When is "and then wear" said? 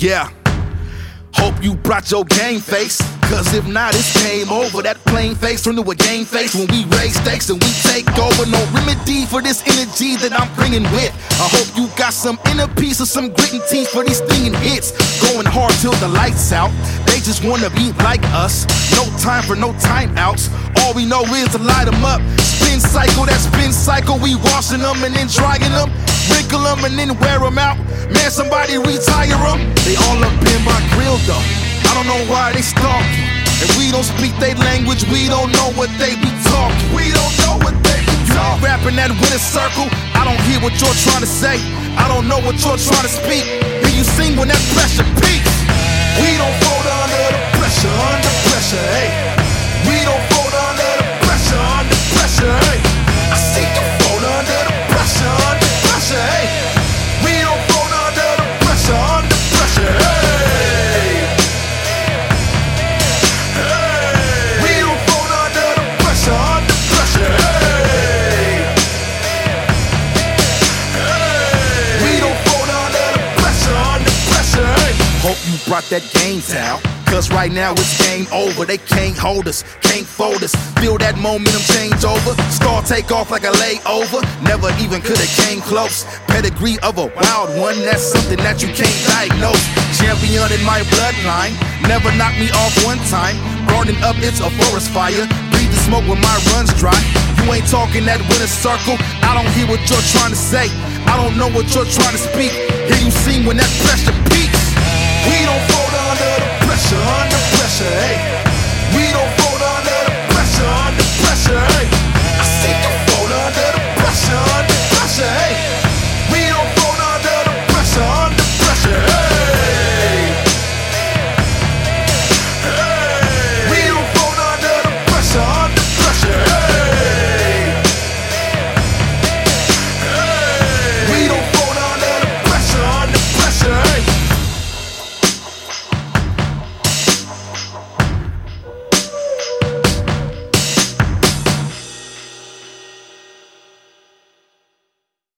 26.84-27.40